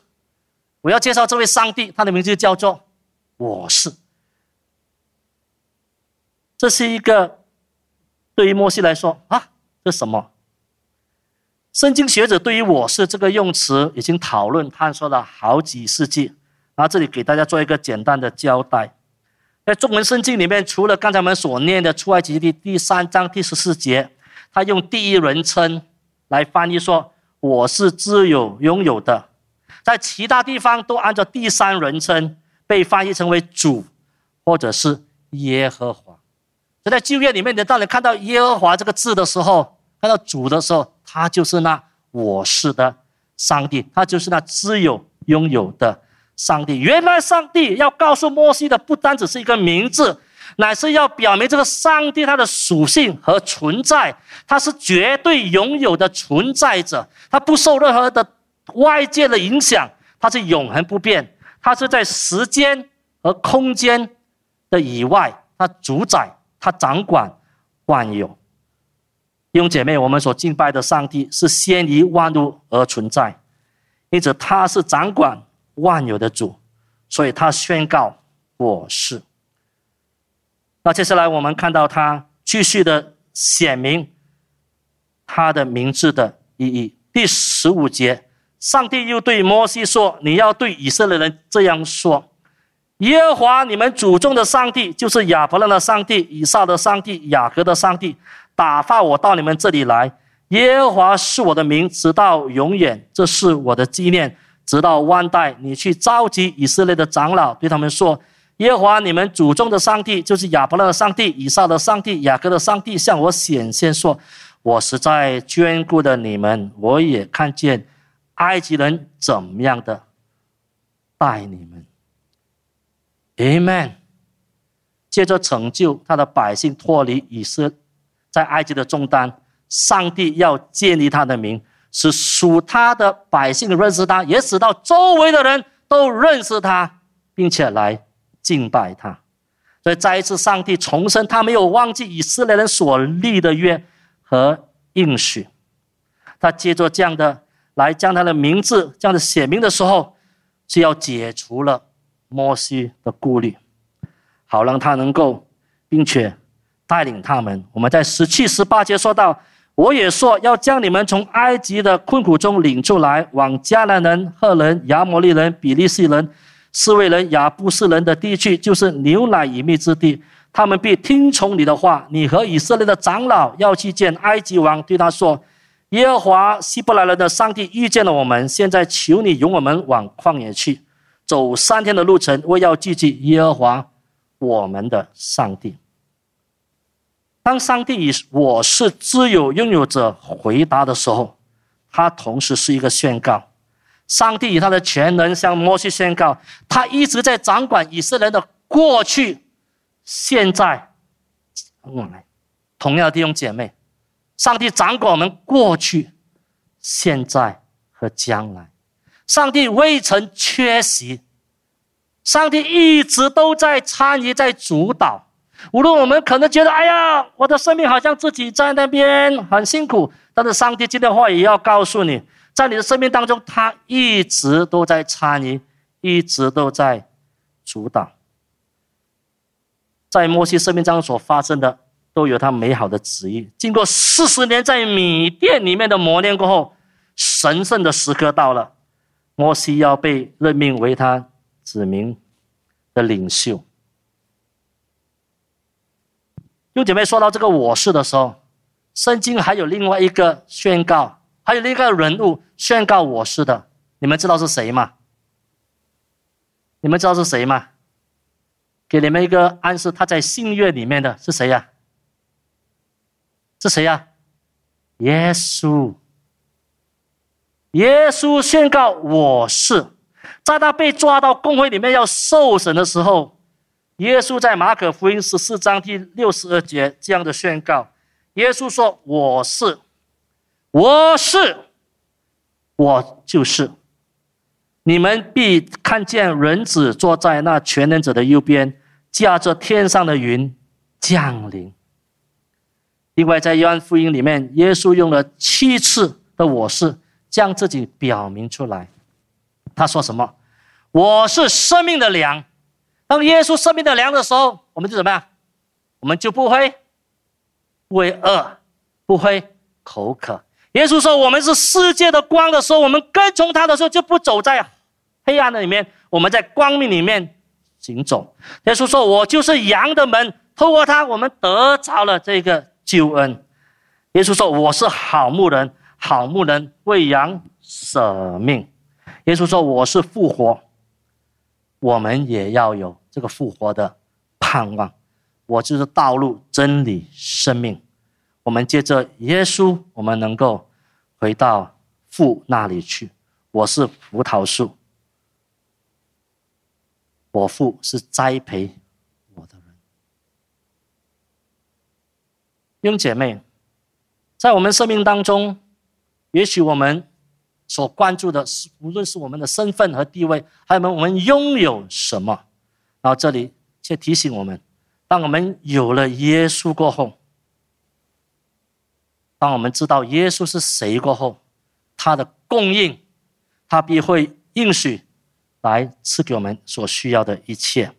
[0.81, 2.83] 我要介绍这位上帝，他的名字叫做
[3.37, 3.93] 我是。
[6.57, 7.39] 这是一个
[8.35, 9.49] 对于摩西来说啊，
[9.83, 10.31] 这什么？
[11.73, 16.35] 圣经学者对于“我是”这个用词已经讨论探索了好几世纪，
[16.75, 18.95] 然后这里给大家做一个简单的交代。
[19.65, 24.09] 在中文圣经里面，除了刚才我们所念的出埃及记第三章第十四节，
[24.51, 25.81] 他用第一人称
[26.27, 29.29] 来翻译说“我是自有拥有的”，
[29.81, 32.35] 在其他地方都按照第三人称
[32.67, 33.85] 被翻译成为“主”
[34.43, 36.17] 或者是“耶和华”。
[36.83, 42.93] 在旧约里面，你当你看到“耶和华”这个字的时候，看到“主”的时候，他就是那我是的
[43.37, 46.01] 上帝，他就是那自有拥有的
[46.43, 46.77] 上帝。
[46.79, 50.19] 原来上帝要告诉摩西的，不单只是一个名字，
[50.57, 54.13] 乃是要表明这个上帝他的属性和存在。
[54.45, 58.25] 他是绝对拥有的存在者，他不受任何的
[58.73, 62.89] 外界的影响，他是永恒不变，他是在时间
[63.21, 64.09] 和空间
[64.69, 66.29] 的以外，他主宰，
[66.59, 67.31] 他掌管
[67.85, 68.27] 万有。
[69.53, 73.33] 弟兄姐妹，我们所敬拜的上帝是先于万物而存在，
[74.09, 75.39] 因此他是掌管
[75.75, 76.55] 万有的主，
[77.09, 78.17] 所以他宣告
[78.57, 79.21] 我是。
[80.83, 84.11] 那接下来我们看到他继续的显明
[85.25, 86.97] 他的名字的意义。
[87.11, 88.25] 第十五节，
[88.59, 92.31] 上帝又对摩西说：“你要对以色列人这样说：
[92.97, 98.15] 耶和华你们祖宗的上帝，就是亚伯拉的上帝、以撒的上帝、雅各的上帝，
[98.55, 100.11] 打发我到你们这里来。
[100.49, 105.55] 耶和华是我的名，直到永远，这是我的纪念，直到万代。
[105.59, 108.19] 你去召集以色列的长老，对他们说。”
[108.57, 114.17] 耶和华你们祖宗的上帝，就是亚伯拉的上帝、以撒的上帝、雅各的上帝，向我显现说
[114.61, 117.87] ：“我实在眷顾的你们，我也看见
[118.35, 120.03] 埃及人怎么样的
[121.17, 121.83] 待你们。”
[123.37, 123.93] Amen。
[125.09, 127.71] 借着成就他的百姓脱离以色
[128.29, 129.35] 在埃及的重担，
[129.67, 131.59] 上帝要建立他的名，
[131.93, 136.99] 使属他的百姓认识他，也使到周围的人都认识他，
[137.33, 138.03] 并且来。
[138.43, 139.17] 敬拜他，
[139.81, 143.81] 所以再一次，上帝重申他没有忘记以色列人所立的约
[144.21, 145.47] 和应许。
[146.41, 147.43] 他借着这样的
[147.75, 150.17] 来将他的名字这样的写明的时候，
[150.67, 151.81] 是要解除了
[152.27, 153.55] 摩西的顾虑，
[154.43, 155.47] 好让他能够，
[155.87, 156.35] 并且
[156.85, 157.63] 带领他们。
[157.71, 159.39] 我们在十七、十八节说到
[159.75, 166.29] ：“我也说要将你们从埃及的困苦中领出来，往迦南人、赫人、亚摩利人、比利时人。”
[166.75, 170.19] 斯维人亚布斯人的地区就是牛奶与蜜之地，
[170.51, 172.07] 他们必听从你的话。
[172.09, 175.39] 你和以色列的长老要去见埃及王，对他说
[175.89, 180.81] ：“耶和华希伯来人的上帝遇见了我们，现在求你容我们往旷野去，
[181.27, 183.87] 走三天的路程，为要祭祭耶和华
[184.39, 185.75] 我们的上帝。”
[187.43, 191.37] 当上帝以“我是自有拥有者”回答的时候，
[191.91, 193.49] 他同时是一个宣告。
[194.07, 196.37] 上帝以他的全能向摩西宣告，
[196.69, 199.45] 他一直在掌管以色列的过去、
[200.05, 200.93] 现在、
[201.81, 202.25] 未来。
[202.79, 203.73] 同样的弟兄姐妹，
[204.37, 206.11] 上帝掌管我们过去、
[206.79, 208.69] 现在和将来。
[209.27, 211.21] 上帝未曾缺席，
[212.23, 215.27] 上帝一直都在参与、在主导。
[215.71, 222.21] 无论我们可能觉得，哎呀，我的生命好像自己在那边很辛苦，但是上帝今天话也要告诉你。
[222.53, 225.59] 在你的生命当中，他一直都在参与，
[226.01, 227.07] 一直都在
[227.65, 228.11] 主导。
[230.09, 231.79] 在摩西生命当中所发生的，
[232.13, 233.49] 都有他美好的旨意。
[233.57, 236.75] 经过四十年在米店里面的磨练过后，
[237.15, 238.73] 神圣的时刻到了，
[239.33, 241.27] 摩西要被任命为他
[241.63, 242.15] 子民
[242.93, 243.63] 的领袖。
[246.73, 248.41] 用姐妹说到这个我是的时候，
[248.93, 251.19] 圣经还有另外一个宣告。
[251.45, 253.67] 还有另一个人物宣告我是的，
[253.99, 254.93] 你们知道是谁吗？
[256.79, 257.67] 你们知道是谁吗？
[258.87, 261.67] 给你们一个暗示，他在信约里面的是谁呀？
[263.61, 264.07] 是谁呀？
[264.99, 265.93] 耶稣。
[267.71, 269.87] 耶稣宣告我是，
[270.43, 273.37] 在他被抓到公会里面要受审的时候，
[273.97, 277.87] 耶稣在马可福音十四章第六十二节这样的宣告：
[278.33, 279.79] 耶稣说我是。
[280.71, 281.55] 我是，
[282.75, 283.69] 我就是。
[284.85, 290.55] 你们必看见人子坐在那全能者的右边，驾着天上的云
[290.99, 291.71] 降临。
[293.13, 296.97] 另外，在约翰福音里面，耶稣用了七次的“我是”，
[297.29, 298.89] 将自己表明出来。
[299.75, 300.35] 他说什么？
[300.89, 302.43] 我是生命的粮。
[303.13, 305.23] 当耶稣生命的粮的时候，我们就怎么样？
[305.99, 306.73] 我们就不会
[307.87, 308.57] 不会饿，
[309.05, 310.43] 不会口渴。
[310.71, 314.65] 耶稣说：“我们是世界的光的时候，我们跟从他的时候，就不走在
[315.23, 317.35] 黑暗的里面，我们在光明里面
[317.77, 323.45] 行走。”耶稣说：“我就是羊的门，透过他，我们得着了这个救恩。”
[324.13, 328.67] 耶稣说：“我是好牧人，好牧人为羊舍命。”
[329.25, 330.59] 耶稣说：“我是复活，
[331.79, 333.95] 我们也要有这个复活的
[334.39, 334.91] 盼望。
[335.45, 337.79] 我就是道路、真理、生命。”
[338.41, 340.67] 我们借着耶稣，我们能够
[341.17, 343.11] 回到父那里去。
[343.51, 344.75] 我是葡萄树，
[347.31, 348.75] 我父是栽培
[349.35, 349.75] 我的人。
[352.81, 353.39] 弟兄姐妹，
[354.37, 355.57] 在我们生命当中，
[356.31, 357.07] 也许我们
[357.67, 362.45] 所关注的是，无论是我们的身份和地位，还有我们拥有什么。
[363.03, 363.51] 然后这里
[363.83, 364.59] 却提醒我们：
[365.07, 367.19] 当我们有了耶稣过后，
[369.37, 371.37] 当我们知道耶稣是谁过后，
[371.97, 372.97] 他的供应，
[373.67, 375.01] 他必会应许
[375.61, 377.91] 来赐给我们所需要的一切。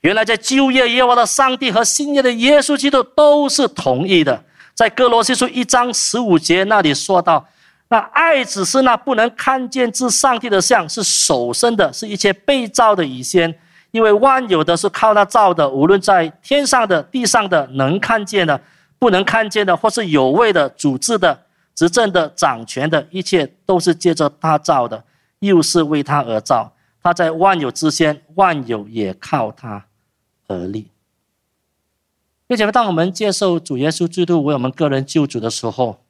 [0.00, 4.44] 原来在旧约耶和华的上帝和新约的耶稣基督都是同意的。
[4.74, 7.48] 在哥罗西书一章十五节那里说到
[7.88, 13.56] ：“那爱只是那不能看见之上帝的像，是手生的，是一切被造的以先。
[13.98, 18.60] 因为万有的是靠他造的，无论在天上的、地上的，能看见的。”
[19.00, 25.04] 不能看见的，或是有位的、主治的、执政的、掌权的，一切都是借着他造的，
[25.38, 26.72] 又是为他而造。
[27.00, 29.86] 他在万有之先，万有也靠他
[30.48, 30.90] 而立。
[32.48, 36.00] 并且，当我们接受主耶稣基督为我们个人救主的时候，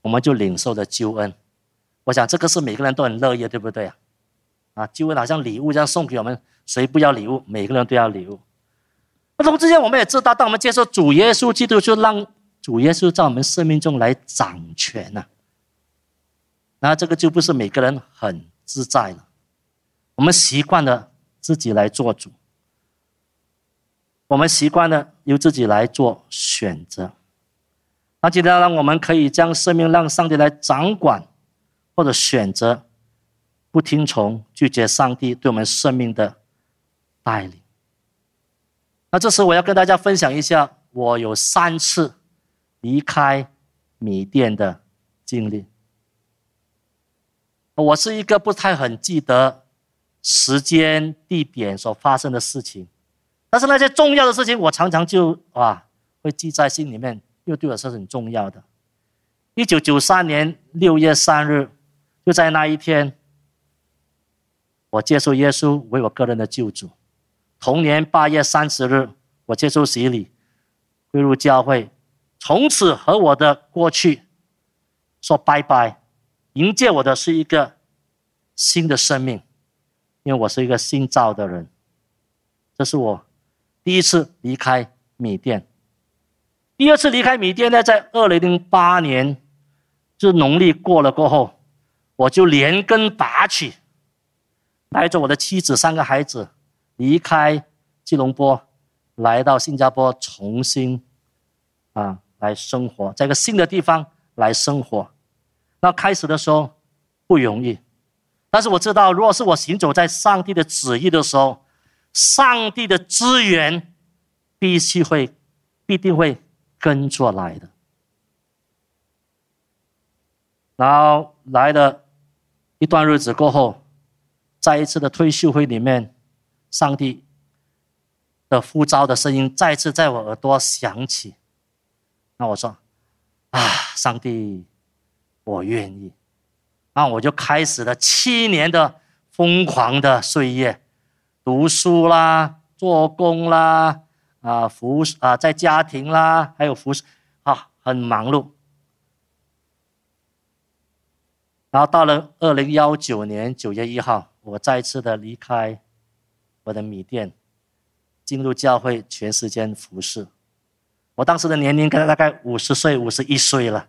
[0.00, 1.34] 我们就领受了救恩。
[2.04, 3.94] 我想，这个是每个人都很乐意，对不对啊？
[4.74, 7.42] 啊，救恩好像礼物这样送给我们，谁不要礼物？
[7.46, 8.38] 每个人都要礼物。
[9.36, 12.26] 那同之间，我们也知道，当我们接受主耶稣基督，就让
[12.60, 15.26] 主耶稣在我们生命中来掌权了。
[16.80, 19.28] 那这个就不是每个人很自在了。
[20.16, 21.10] 我们习惯了
[21.40, 22.30] 自己来做主，
[24.28, 27.10] 我们习惯了由自己来做选择。
[28.20, 31.26] 那今天，呢我们可以将生命让上帝来掌管，
[31.94, 32.84] 或者选择
[33.74, 36.36] 不听从、拒绝上帝对我们生命的
[37.24, 37.60] 带领。
[39.10, 42.14] 那这时我要跟大家分享一下，我有三次
[42.82, 43.50] 离开
[43.98, 44.80] 米店的
[45.24, 45.66] 经历。
[47.74, 49.64] 我是一个不太很记得
[50.22, 52.86] 时间、地点所发生的事情，
[53.50, 55.84] 但是那些重要的事情，我常常就啊
[56.22, 58.62] 会记在心里面，又对我是很重要的。
[59.56, 61.68] 一九九三年六月三日，
[62.24, 63.18] 就在那一天，
[64.94, 66.90] 我接受耶稣为我个人的救主。
[67.58, 69.08] 同年八月三十日，
[69.46, 70.30] 我接受洗礼，
[71.10, 71.90] 归入教会，
[72.38, 74.22] 从此和我的过去
[75.20, 76.00] 说拜拜。
[76.52, 77.74] 迎接我的是一个
[78.54, 79.40] 新的生命，
[80.22, 81.68] 因为我是一个新造的人。
[82.78, 83.26] 这是我
[83.82, 85.66] 第一次离开米店。
[86.76, 89.36] 第二次离开米店呢，在二零零八年，
[90.16, 91.58] 就农历过了过后，
[92.14, 93.74] 我就连根拔起，
[94.90, 96.48] 带着我的妻子三个孩子。
[96.96, 97.64] 离开
[98.04, 98.68] 吉隆坡，
[99.16, 101.04] 来到新加坡，重新
[101.92, 105.10] 啊来生活，在一个新的地方来生活。
[105.80, 106.80] 那开始的时候
[107.26, 107.80] 不容易，
[108.48, 111.64] 但是我知道，如果是我行走在上帝的旨意的时候，
[112.12, 113.92] 上帝的资源
[114.56, 115.34] 必须会
[115.84, 116.40] 必定会
[116.78, 117.68] 跟着来的。
[120.76, 122.04] 然后来了
[122.78, 123.83] 一段日子过后，
[124.64, 126.14] 在一次的退休会里面。
[126.70, 127.22] 上帝
[128.48, 131.36] 的呼召的声音再次在我耳朵响起，
[132.38, 132.78] 那我说
[133.52, 133.60] ：“啊，
[133.94, 134.66] 上帝，
[135.44, 136.12] 我愿意。”
[136.94, 139.00] 那我就开始了七年的
[139.30, 140.82] 疯狂的岁月，
[141.44, 144.00] 读书啦，做工啦，
[144.40, 146.90] 啊，服啊，在家庭啦，还有服，
[147.44, 148.50] 啊，很忙碌。
[151.70, 155.80] 然后到了二零幺九年九月一号，我再次的离开。
[156.66, 157.30] 我的米店
[158.24, 160.26] 进入教会全时间服侍，
[161.14, 163.86] 我当时的年龄可能大概五十岁、五十一岁了。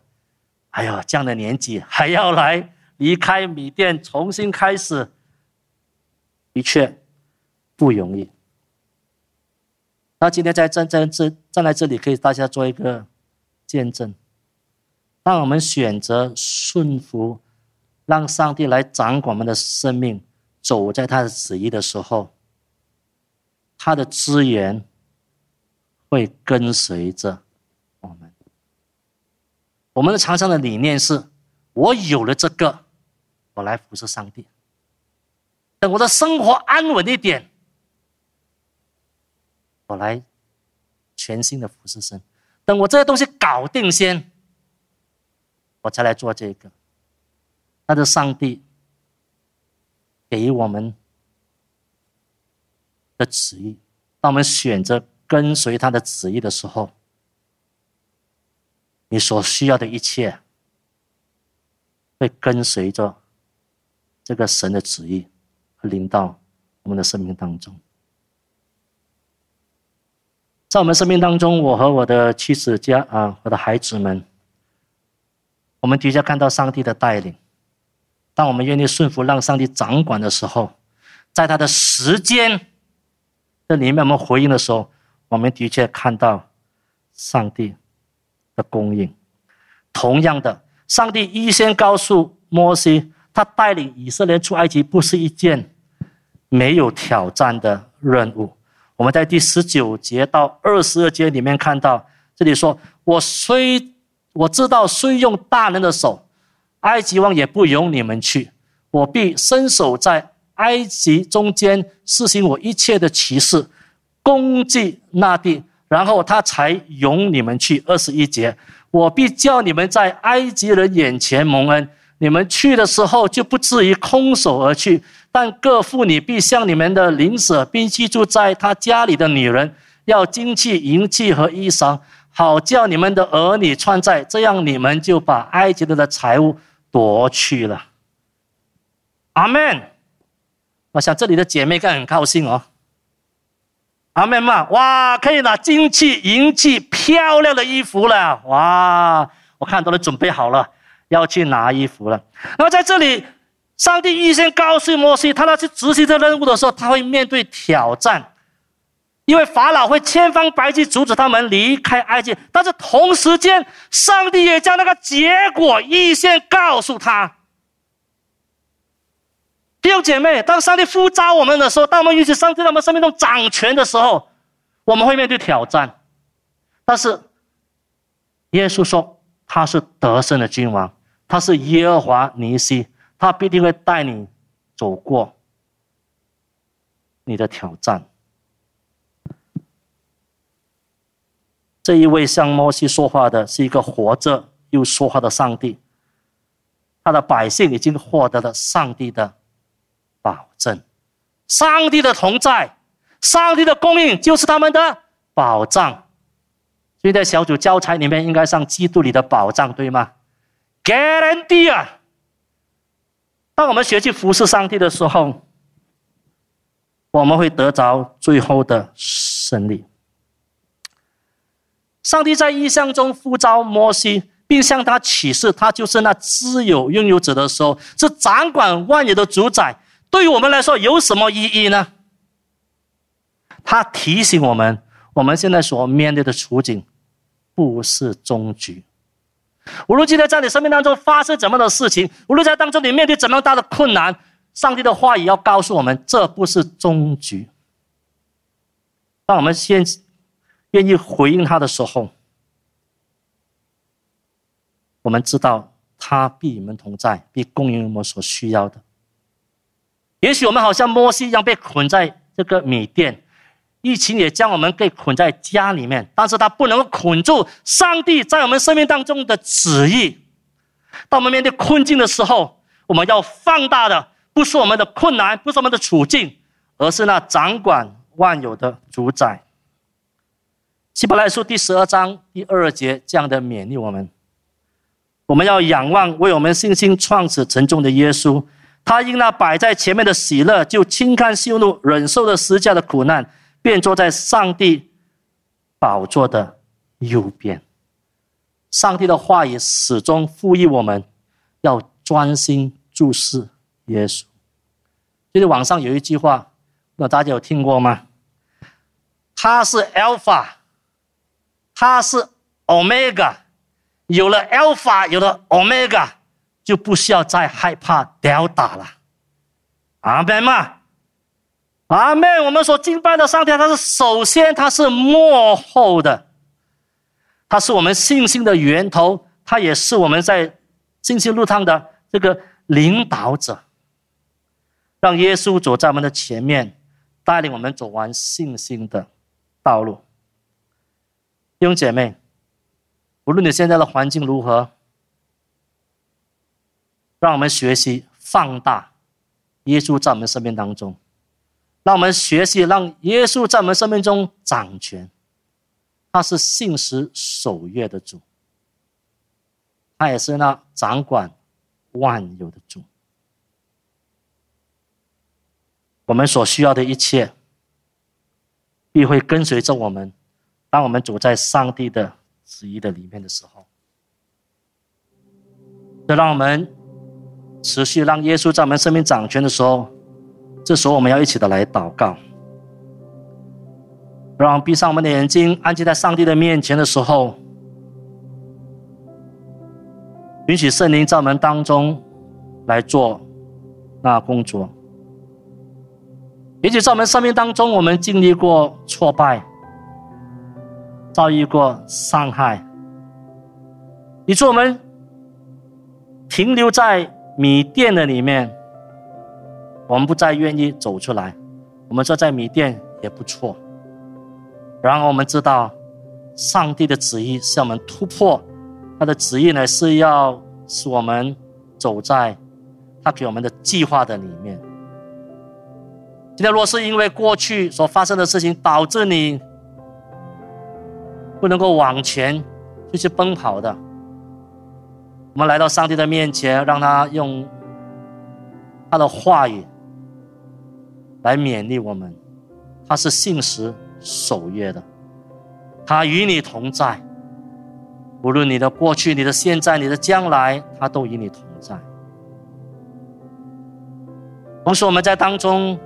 [0.71, 5.09] 哎呦，这样的年纪还要来离开米店重新开始，
[6.51, 7.01] 的确
[7.77, 8.29] 不容易。
[10.19, 13.05] 那今天在站在这站在这里，可以大家做一个
[13.65, 14.13] 见证。
[15.23, 17.39] 当我们选择顺服，
[18.05, 20.21] 让上帝来掌管我们的生命，
[20.65, 22.33] 走在他的旨意的时候。
[23.77, 24.83] 他的资源
[26.09, 27.43] 会跟随着
[27.99, 28.33] 我们。
[29.93, 31.29] 我们的常常的理念是：
[31.73, 32.85] 我有了这个，
[33.53, 34.47] 我来服侍上帝。
[35.77, 37.51] 等我的生活安稳一点，
[39.87, 40.23] 我来
[41.15, 42.19] 全新的服侍神。
[42.63, 44.31] 等我这些东西搞定先，
[45.81, 46.71] 我才来做这个。
[47.85, 48.63] 他的上帝
[50.29, 50.95] 给我们。
[53.17, 53.77] 的旨意，
[54.19, 56.91] 当我们选择跟随他的旨意的时候，
[59.07, 60.37] 你所需要的一切
[62.19, 63.15] 会跟随着
[64.21, 65.25] 这个神的旨意，
[65.77, 66.37] 和临到
[66.83, 67.73] 我们的生命当中。
[70.67, 74.21] 在我们生命当中，我和我的妻子家啊，我的孩子们，
[75.79, 77.33] 我们的确看到上帝的带领。
[78.35, 80.71] 当我们愿意顺服，让上帝掌管的时候，
[81.31, 82.59] 在他的时间
[83.67, 84.91] 这里面，我们回应的时候，
[85.29, 86.45] 我们的确看到
[87.13, 87.73] 上帝
[88.55, 89.11] 的供应。
[89.93, 95.73] 同样的，上帝预先告诉摩西，他带领以色列出埃及不是一件
[96.49, 98.53] 没有挑战的任务。
[98.97, 102.05] 我们在第十九节到二十二节里面看到，
[102.35, 103.93] 这里说：“我虽
[104.33, 106.21] 我知道，虽用大人的手。”
[106.85, 108.51] 埃及王也不容你们去，
[108.91, 113.65] 我必伸手在埃及中间施行我一切的歧视，
[114.21, 117.83] 攻击那地，然后他才容你们去。
[117.87, 118.55] 二十一节，
[118.91, 125.01] 我必叫你们在埃及人眼前蒙恩，你们去的时候就不至于空手而去。
[125.31, 129.73] 但各妇女必向你们的邻舍，并居住在他家里的女人，
[130.05, 136.55] 要金器、银器和衣裳，好叫你们的儿女穿在，这样你们就把埃及人的财物。
[136.95, 137.87] 夺去了，
[139.33, 139.91] 阿门。
[140.93, 142.63] 我想这里的姐妹该很高兴哦，
[144.13, 144.63] 阿门嘛！
[144.69, 149.29] 哇，可以拿金器、银器、漂亮的衣服了，哇！
[149.57, 150.69] 我看到了准备好了，
[151.09, 152.23] 要去拿衣服了。
[152.57, 153.25] 然后在这里，
[153.75, 158.34] 上帝预先告诉摩西，他要去执行这任务的时候，他会面对挑战。
[159.25, 167.35] 因为法老会千方百计阻止他们离开埃及，但是同时间，上帝也将那个结果预先告诉他。
[169.81, 174.29] 弟兄姐妹，当上帝呼召我们的时候，当我们允许上帝在我们生命中掌权的时候，
[174.83, 175.99] 我们会面对挑战。
[176.85, 177.19] 但是，
[178.51, 180.91] 耶稣说他是得胜的君王，
[181.27, 184.27] 他是耶和华尼西，他必定会带你
[184.75, 185.35] 走过
[187.23, 188.07] 你的挑战。
[191.85, 195.77] 这一位向摩西说话的是一个活着又说话的上帝，
[197.03, 199.35] 他的百姓已经获得了上帝的
[200.19, 200.81] 保证，
[201.47, 202.75] 上帝的同在，
[203.21, 205.03] 上帝的供应就是他们的
[205.35, 206.07] 保障。
[207.03, 210.13] 所以在小组教材里面应该上基督里的保障，对吗
[210.83, 211.99] ？Guarantee 啊！
[213.53, 215.43] 当我们学去服侍上帝的时候，
[217.11, 219.85] 我们会得着最后的胜利。
[222.05, 229.75] 上帝在异象中呼召摩西，并向他启示，他就是那自有拥有者的时候，是掌管万有的主宰。
[230.11, 231.87] 对于我们来说，有什么意义呢？
[233.63, 234.83] 他提醒我们，
[235.15, 236.85] 我们现在所面对的处境
[237.55, 238.83] 不是终局。
[239.87, 244.15] 无论今天在你生命当中发生怎么的事情，无论在当中你面对怎么大的困难，
[244.53, 247.49] 上帝的话语要告诉我们，这不是终局。
[249.25, 249.83] 当我们先。
[250.75, 252.09] 愿意回应他的时候，
[255.03, 258.81] 我们知道他必与我们同在，必供应我们所需要的。
[260.19, 263.23] 也许我们好像摩西一样被捆在这个米店，
[263.79, 270.19] 疫情也将我们给捆在家里面，但是他不能够捆住上帝在我们生命当中的旨意。
[271.07, 276.35] 当我们面对困境的时候，我们要放大的不是我们的困难，不是我们的处境，
[276.75, 279.41] 而是那掌管万有的主宰。
[280.95, 284.09] 希伯来书第十二章第二节这样的勉励我们：
[285.25, 288.41] 我们要仰望为我们信心创始成终的耶稣，
[288.85, 293.29] 他因那摆在前面的喜乐，就轻看羞怒，忍受了十架的苦难，
[293.61, 294.89] 便坐在上帝
[295.77, 296.59] 宝座的
[296.99, 297.61] 右边。
[298.71, 301.03] 上帝的话语始终呼吁我们
[301.59, 303.49] 要专心注视
[303.87, 304.23] 耶稣。
[305.33, 306.53] 就是网上有一句话，
[306.95, 308.03] 那大家有听过吗？
[309.35, 310.45] 他是 Alpha。
[311.75, 312.29] 它是
[312.65, 313.35] Omega，
[314.07, 316.07] 有了 Alpha，有了 Omega，
[316.63, 318.87] 就不需要再害怕 Delta 了。
[319.99, 320.77] 阿门嘛，
[321.87, 322.45] 阿门。
[322.45, 326.27] 我们所敬拜的上帝，他是首先，他是幕后的，
[327.49, 330.57] 他是我们信心的源头，他也是我们在
[331.01, 333.63] 信心路上的这个领导者。
[335.01, 336.79] 让耶稣走在我们的前面，
[337.23, 339.07] 带领我们走完信心的
[339.61, 340.04] 道路。
[341.57, 342.15] 弟兄姐妹，
[343.23, 344.71] 无论你现在的环境如何，
[347.19, 348.91] 让我们学习放大
[349.63, 350.95] 耶稣在我们生命当中，
[351.83, 355.09] 让我们学习让耶稣在我们生命中掌权。
[356.11, 358.21] 他是信实守约的主，
[359.97, 361.29] 他也是那掌管
[361.91, 362.81] 万有的主。
[366.05, 367.33] 我们所需要的一切，
[368.91, 370.13] 必会跟随着我们。
[370.75, 372.11] 当我们走在上帝的
[372.43, 373.65] 旨意的里面的时候，
[376.05, 376.67] 就让我们
[377.63, 379.87] 持续让耶稣在我们生命掌权的时候，
[380.65, 382.17] 这时候我们要一起的来祷告。
[384.37, 387.35] 让闭上我们的眼睛，安静在上帝的面前的时候，
[390.49, 392.03] 允许圣灵在我们当中
[392.67, 393.21] 来做
[394.01, 394.69] 那工作。
[396.61, 399.41] 也许在我们生命当中，我们经历过挫败，
[401.15, 402.61] 遭遇过伤害，
[404.25, 404.77] 以致我们
[406.27, 408.53] 停留在米店的里面，
[409.87, 411.33] 我们不再愿意走出来。
[411.87, 413.55] 我们说在米店也不错。
[414.83, 415.71] 然后我们知道，
[416.35, 418.43] 上帝的旨意是要我们突破，
[418.99, 420.37] 他的旨意呢是要
[420.67, 421.33] 使我们
[421.77, 422.35] 走在
[423.01, 424.59] 他给我们的计划的里面。
[426.35, 429.39] 今天若是因为过去所发生的事情导致你
[431.45, 432.43] 不能够往前
[432.91, 433.69] 就是奔跑的，
[435.33, 437.47] 我们来到上帝的面前，让他用
[438.89, 439.63] 他的话语
[441.21, 442.11] 来勉励我们，
[442.87, 443.71] 他是信实。
[443.99, 444.81] 守约的，
[445.85, 446.99] 他与你同在。
[448.23, 451.77] 无论你的过去、你的现在、你的将来，他都与你同在。
[454.63, 455.77] 同时，我们在当中，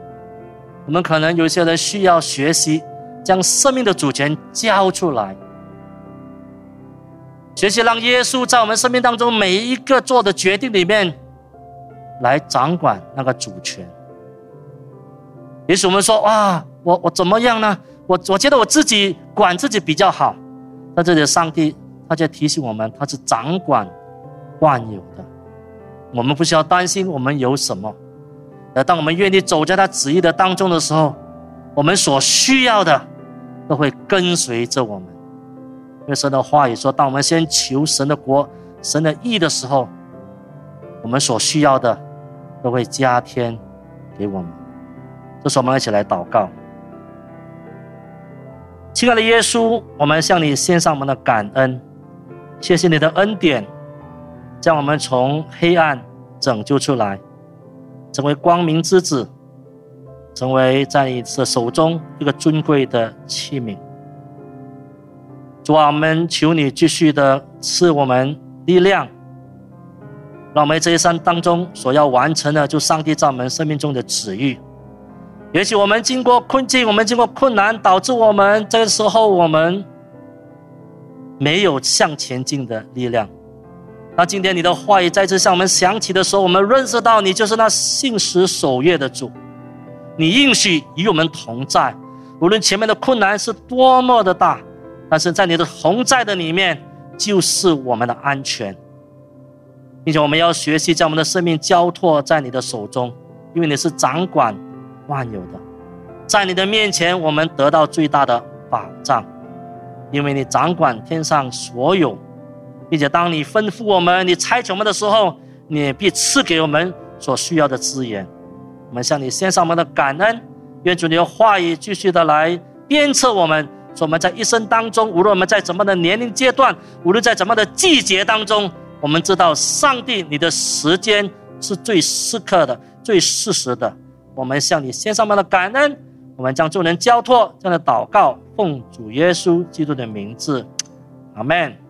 [0.86, 2.82] 我们可能有些人需要学习
[3.26, 5.36] 将生命的主权交出来，
[7.60, 11.14] 学习让耶稣在我们生命当中每一个做的决定里面
[12.22, 13.86] 来掌管那个主权。
[15.68, 20.34] 也许我们说：“哇，我我怎么样呢？”我我觉得我自己管自己比较好，
[20.96, 21.76] 在这里，上帝
[22.08, 23.86] 他就提醒我们，他是掌管
[24.62, 25.26] 万有的，
[26.16, 27.94] 我们不需要担心我们有什么。
[28.74, 31.14] 而当我们愿意走在他旨意的当中的时候，
[31.76, 33.02] 我们所需要的
[33.68, 35.10] 都会跟随着我们。
[36.10, 38.50] 因为神的话语说，当我们先求神的国、
[38.82, 39.88] 神的义的时候，
[41.04, 41.96] 我们所需要的
[42.64, 43.56] 都会加添
[44.18, 44.52] 给我们。
[45.44, 46.50] 这时候，我们一起来祷告。
[48.92, 51.80] 亲爱的耶稣，我们向你献上我们的感恩，
[52.60, 53.64] 谢谢你的恩典，
[54.60, 56.04] 将我们从黑暗
[56.40, 57.20] 拯救出来，
[58.12, 59.30] 成为光明之子，
[60.34, 63.78] 成为在你的手中一个尊贵的器皿。
[65.76, 69.08] 我们求你继续的赐我们力量，
[70.54, 74.58] 让我们这一生当中所要完成的，就上帝在我们生命中的旨意。
[75.52, 79.84] 也许我们经过困境，我们经过困难，导致我们这个时候我们
[81.40, 83.28] 没有向前进的力量。
[84.16, 89.32] 那今天你的话语再次向我们响起的时候，我们认识到你就是那信实守约的主，
[90.18, 91.96] 你应许与我们同在。
[92.42, 94.62] 无论前面的困难是多么的大，
[95.10, 96.82] 但是在你的同在的里面，
[97.18, 98.76] 就是我们的安全，
[100.04, 103.14] 并且我们要学习将我们的生命交托在你的手中，
[103.54, 104.56] 因为你是掌管。
[105.08, 105.60] 万有的，
[106.28, 108.40] 在你的面前，我们得到最大的
[108.70, 109.26] 保障，
[110.12, 112.16] 因为你掌管天上所有，
[112.92, 115.36] 并且当你吩咐我们、你差遣我们的时候，
[115.68, 118.24] 你必赐给我们所需要的资源。
[118.90, 120.40] 我们向你献上我们的感恩，
[120.84, 122.56] 愿主你的话语继续的来
[122.88, 123.68] 鞭策我们，
[124.00, 126.74] 说我们在一生当中，无论我们在怎么的年龄阶段，
[127.04, 128.72] 无论在怎么的季节当中，
[129.02, 131.30] 我们知道上帝你的时间
[131.60, 133.94] 是最适刻的、最适时的。
[134.34, 135.98] 我们向你献上我们的感恩，
[136.38, 140.66] 我们将众人交托，这样的祷告，奉主耶稣基督的名字，
[141.36, 141.89] 阿门。